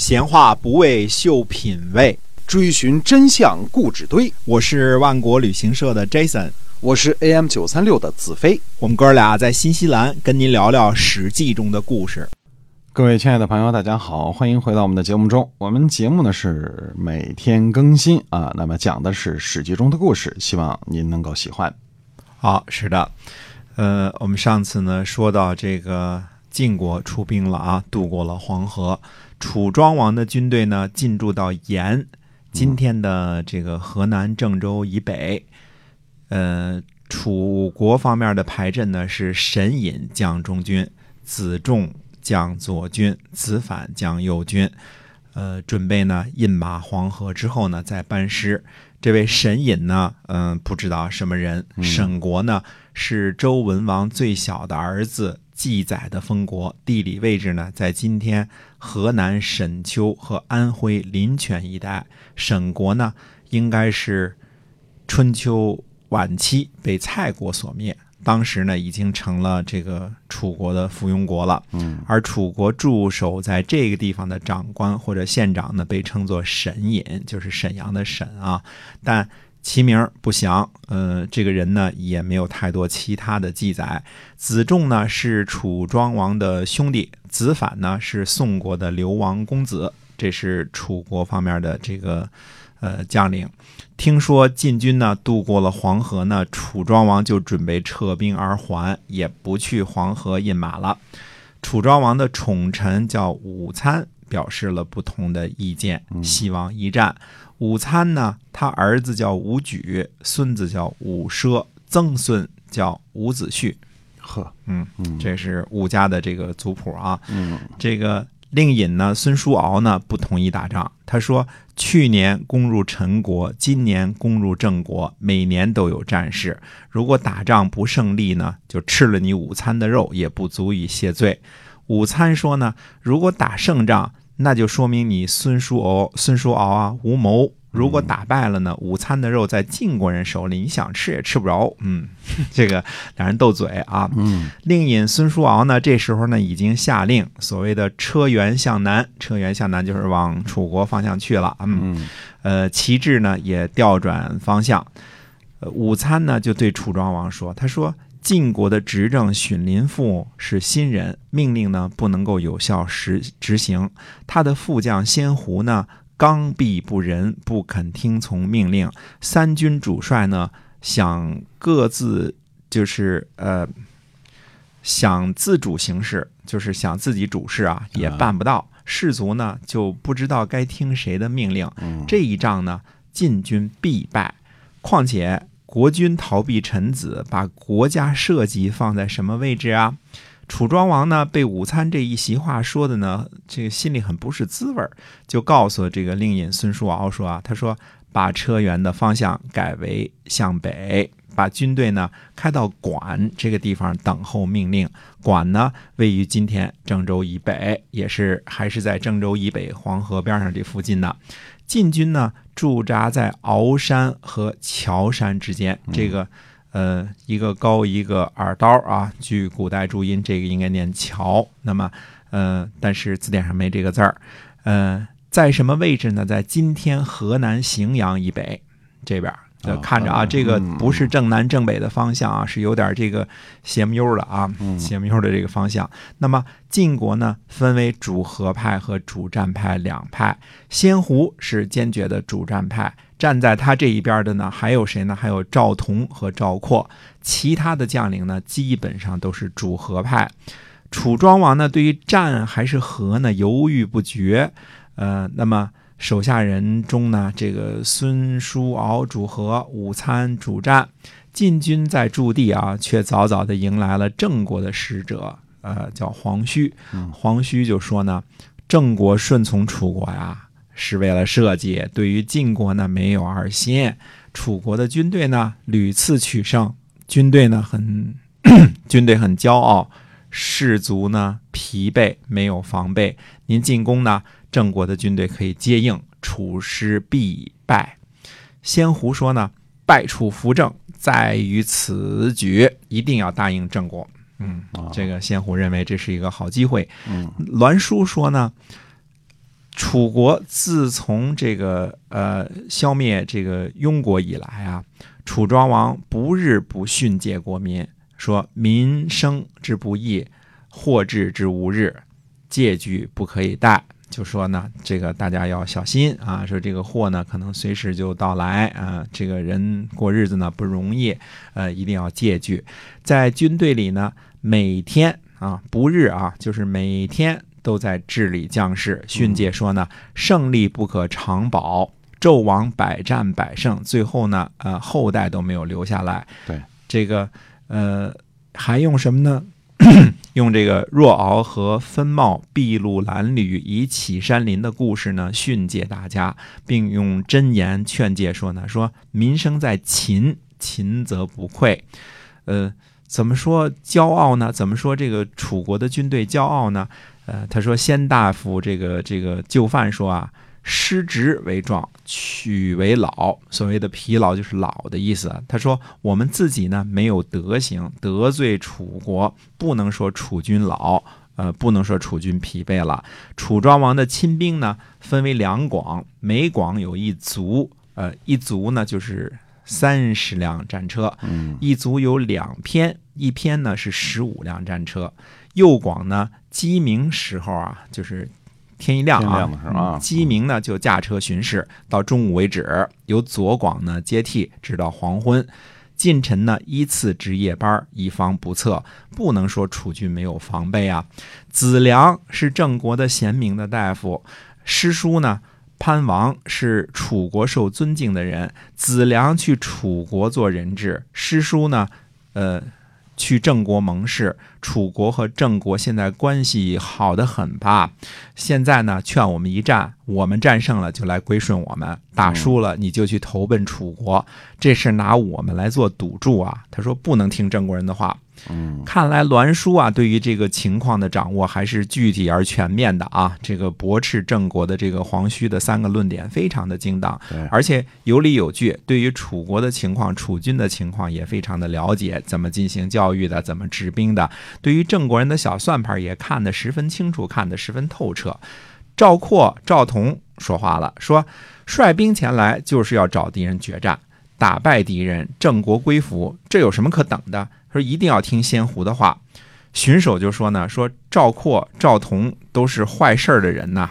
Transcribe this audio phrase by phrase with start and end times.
[0.00, 4.32] 闲话不为秀品味，追寻真相故纸堆。
[4.46, 8.58] 我是万国旅行社的 Jason，我是 AM 九三六的子飞。
[8.78, 12.26] 我们哥俩在新西兰跟您聊聊《史记》中的故事。
[12.94, 15.52] 各位亲爱的朋友，大家好，欢迎回到我们的节目中。
[15.58, 21.72] 我们节目呢是每天更新啊，那么讲的是《史记》中的故事，希望您能够喜欢。
[22.38, 23.12] 好，是的，
[23.76, 28.98] 呃，我们上次呢说到这个晋国出兵了啊，渡过了黄河。
[29.40, 32.06] 楚庄王的军队呢进驻到延，
[32.52, 35.44] 今天的这个河南郑州以北。
[36.28, 40.88] 呃，楚国方面的排阵呢是沈尹将中军，
[41.24, 44.70] 子仲将左军，子反将右军。
[45.32, 48.62] 呃，准备呢饮马黄河之后呢再班师。
[49.00, 51.64] 这位沈尹呢，嗯，不知道什么人。
[51.80, 55.40] 沈国呢是周文王最小的儿子。
[55.60, 62.06] 记载的封国地理位置呢，在今天河南沈丘和安徽临泉一带。
[62.34, 63.12] 沈国呢，
[63.50, 64.34] 应该是
[65.06, 67.94] 春秋晚期被蔡国所灭，
[68.24, 71.62] 当时呢已经成了这个楚国的附庸国了。
[71.72, 78.64] 嗯，而楚国驻守在这个地方的长官或者县长呢，被称作沈尹，就是沈阳的沈啊，
[79.04, 79.28] 但。
[79.62, 84.02] 其名不详，呃，这个人呢也没有太多其他的记载。
[84.36, 92.28] 子仲呢是楚庄王的兄弟，子反呢是宋国的流亡公子，这是楚国方面的这个
[92.80, 93.48] 呃将领。
[93.96, 100.96] 听说晋军呢渡过了黄河呢，楚庄王就准备撤兵而还，也不去黄河饮马了。
[101.60, 107.14] 楚庄王的宠臣叫武参，表示了不同的意见，希望一战。
[107.58, 113.74] 午餐呢，他儿子叫武举，孙子叫武奢，曾孙叫伍子胥。
[114.18, 114.86] 呵，嗯，
[115.18, 117.20] 这是武家的这个族谱啊。
[117.28, 120.90] 嗯，这个令尹呢，孙叔敖呢不同意打仗。
[121.04, 126.58] 他说，去年攻入陈国，今年攻入郑国，每年都有战事。
[126.88, 131.42] 如果打仗不胜利呢，就吃了你午餐的肉，也不足以谢罪。
[131.88, 134.14] 午餐说呢，如果打胜仗。
[134.42, 137.52] 那就说明你孙叔敖，孙叔敖啊无谋。
[137.70, 141.72] 如果打败了呢，午餐的肉在晋国人手里，你想吃也吃不着。
[141.80, 142.08] 嗯，
[142.50, 142.82] 这个
[143.16, 144.10] 两人斗嘴啊。
[144.16, 151.56] 嗯，令尹孙叔敖呢，这时候呢已经下令，所谓的车辕向南，车辕向南就是往楚国方向去了。
[151.60, 152.08] 嗯，
[152.42, 154.84] 呃，旗帜呢也调转方向。
[155.60, 157.94] 呃，午餐呢就对楚庄王说，他说。
[158.20, 163.90] 晋国的执政荀林父是新人，命令呢不能够有效实执行。
[164.26, 165.86] 他的副将先胡呢
[166.18, 168.90] 刚愎不仁，不肯听从命令。
[169.22, 170.50] 三军主帅呢
[170.82, 172.34] 想各自
[172.68, 173.66] 就是呃
[174.82, 178.68] 想自主行事，就是想自己主事啊，也办不到。
[178.84, 181.70] 士卒呢就不知道该听谁的命令。
[182.06, 182.82] 这一仗呢
[183.12, 184.34] 晋军必败。
[184.82, 185.46] 况且。
[185.70, 189.96] 国君逃避臣子，把国家社稷放在什么位置啊？
[190.48, 194.90] 楚庄王呢，被午餐这一席话说的呢，这个心里很不是滋味儿
[195.28, 197.78] 就告诉这个令尹孙叔敖说啊，他说
[198.10, 204.90] 把车辕的方向改为向北，把军队呢开到管这个地方等候命令。
[205.22, 211.14] 管呢位于今天郑州以北，也是还是在郑州以北黄河边上这附近呢。
[211.70, 216.26] 晋军呢驻扎在鳌山和乔山之间，这个
[216.72, 221.46] 呃一个高一个耳刀啊，据古代注音，这个应该念乔。
[221.62, 221.88] 那么
[222.30, 224.20] 呃，但是字典上没这个字儿。
[224.64, 226.26] 呃，在什么位置呢？
[226.26, 228.60] 在今天河南荥阳以北
[229.04, 229.32] 这边。
[229.62, 233.28] 就看着啊，这个不是正南正北的方向啊，是有点这个
[233.62, 235.88] 斜木悠的啊，斜木悠的这个方向。
[236.18, 240.38] 那么晋国呢，分为主和派和主战派两派。
[240.70, 245.14] 先胡是坚决的主战派，站在他这一边的呢，还有谁呢？
[245.14, 246.88] 还有赵同和赵括。
[247.20, 250.30] 其他的将领呢，基本上都是主和派。
[250.90, 254.52] 楚庄王呢，对于战还是和呢，犹豫不决。
[254.94, 255.70] 呃，那么。
[256.00, 260.88] 手下人中呢，这个孙叔敖主和，午餐主战。
[261.30, 266.72] 晋军在驻地啊，却早早的迎来了郑国的使者，呃，叫黄须。
[267.12, 268.24] 黄须就说呢，
[268.66, 273.92] 郑国顺从楚国呀，是为了社稷，对于晋国呢没有二心。
[274.32, 276.74] 楚国的军队呢屡次取胜，
[277.06, 278.14] 军队呢很
[278.88, 279.90] 军队很骄傲，
[280.30, 283.18] 士卒呢疲惫，没有防备。
[283.46, 284.22] 您进攻呢？
[284.50, 287.96] 郑国的军队可以接应，楚师必败。
[288.62, 289.50] 先胡说呢，
[289.86, 294.06] 败楚扶郑在于此举，一定要答应郑国。
[294.38, 294.62] 嗯，
[294.92, 296.88] 这个先胡认为这是一个好机会。
[297.08, 298.52] 嗯，栾书说呢，
[299.72, 304.84] 楚国自从这个呃消灭这个庸国以来啊，
[305.24, 307.86] 楚庄王不日不训诫国民，
[308.16, 310.26] 说民生之不易，
[310.68, 312.02] 祸至之无日，
[312.48, 313.84] 戒惧不可以待。
[314.10, 321.16] 就说呢，这个大家要小心啊，说这个祸呢可能随时就到来啊，这个人过日子呢不容易，
[321.54, 322.64] 呃，一定要戒惧。
[323.02, 327.42] 在军队里呢，每天啊不日啊，就是每天。
[327.62, 336.26] 都在治理将士，训诫说呢，胜利不可长保，纣王百战百胜，最后呢，呃，后代都没有留下来。
[336.46, 336.58] 对，
[336.88, 337.28] 这个
[337.66, 338.14] 呃，
[338.54, 339.44] 还用什么呢？
[340.34, 346.36] 用这个若敖和分茂筚路蓝缕以启山林的故事呢，训诫大家，
[346.66, 351.84] 并用真言劝诫说呢，说民生在勤，勤则不愧。
[352.44, 352.72] 呃，
[353.06, 354.52] 怎么说骄傲呢？
[354.52, 356.88] 怎么说这个楚国的军队骄傲呢？
[357.26, 360.30] 呃，他说：“先大夫这个这个就范说啊，
[360.62, 363.38] 失职为壮，取为老。
[363.50, 365.42] 所谓的疲劳就是老的意思。
[365.48, 371.02] 他说我们自己呢没有德行，得罪楚国，不能说楚军老，
[371.36, 373.04] 呃，不能说楚军疲惫了。
[373.36, 381.16] 楚庄王的亲兵呢分为两广，每广有一卒，呃，一卒呢就是三十辆战车，
[381.60, 385.12] 一卒有两篇，一篇呢是十五辆战车。”
[385.54, 388.30] 右广呢，鸡鸣时候啊，就是
[388.80, 395.46] 天一亮啊，鸡鸣呢就驾车巡视到中午为止，由左广呢接替，直到黄昏。
[395.94, 398.82] 近臣呢依次值夜班，以防不测。
[399.14, 401.04] 不能说楚军没有防备啊。
[401.50, 404.24] 子良是郑国的贤明的大夫，
[404.64, 405.40] 师叔呢
[405.78, 408.50] 潘王是楚国受尊敬的人。
[408.74, 411.86] 子良去楚国做人质，师叔呢，
[412.32, 412.62] 呃。
[413.20, 417.92] 去郑国盟誓，楚国和郑国现在关系好的很吧？
[418.34, 424.24] 现在呢，劝我们一战，我们战胜了就来归顺我们，打输了你就去投奔楚国，
[424.58, 426.64] 这是拿我们来做赌注啊！
[426.70, 428.16] 他说不能听郑国人的话。
[428.48, 433.36] 嗯，看来栾书啊，对于这个情况的掌握还是具体而全面的啊。
[433.42, 437.20] 这个驳斥郑国的这个黄须的三个论点，非常的精当，
[437.50, 438.78] 而且有理有据。
[438.86, 444.30] 对于楚国的情况、楚军的情况也非常的了解，怎么进行教育的，怎么治兵的。
[444.62, 448.38] 对于郑国人的小算盘也看得十分清楚，看得十分透彻。
[448.96, 451.24] 赵括、赵同说话了，说
[451.66, 453.98] 率兵前来就是要找敌人决战，
[454.36, 457.48] 打败敌人，郑国归服，这有什么可等的？
[457.72, 459.20] 说一定要听仙胡的话，
[459.72, 463.90] 荀守就说呢，说赵括、赵同都是坏事儿的人呐。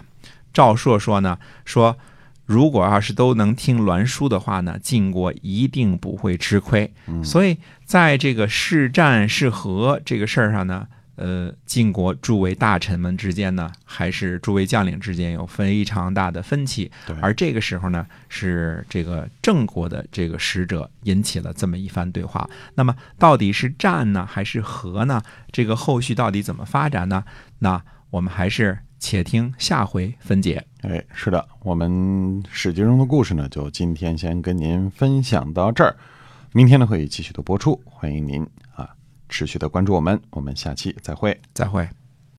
[0.54, 1.98] 赵朔说呢，说
[2.46, 6.92] 如果要是都能听栾书的话呢，晋国一定不会吃亏。
[7.24, 10.88] 所以在这个是战是和这个事儿上呢。
[11.20, 16.90] 呃，晋国诸位大臣们之间呢，还是诸位将领之间有非常大的分歧。
[17.22, 22.50] 而这个时候呢，是这个郑国的这个使者引起了这么一番对话。
[22.76, 25.22] 那么，到底是战呢，还是和呢？
[25.52, 27.26] 这个后续到底怎么发展呢？
[27.60, 30.66] 那我们还是且听下回分解。
[30.84, 35.98] 哎，是的，我们史记中的故事呢，就今天先跟您分享到这儿。
[36.54, 38.48] 明天呢，会继续的播出，欢迎您。
[39.30, 41.88] 持续的关注我们，我们下期再会，再会。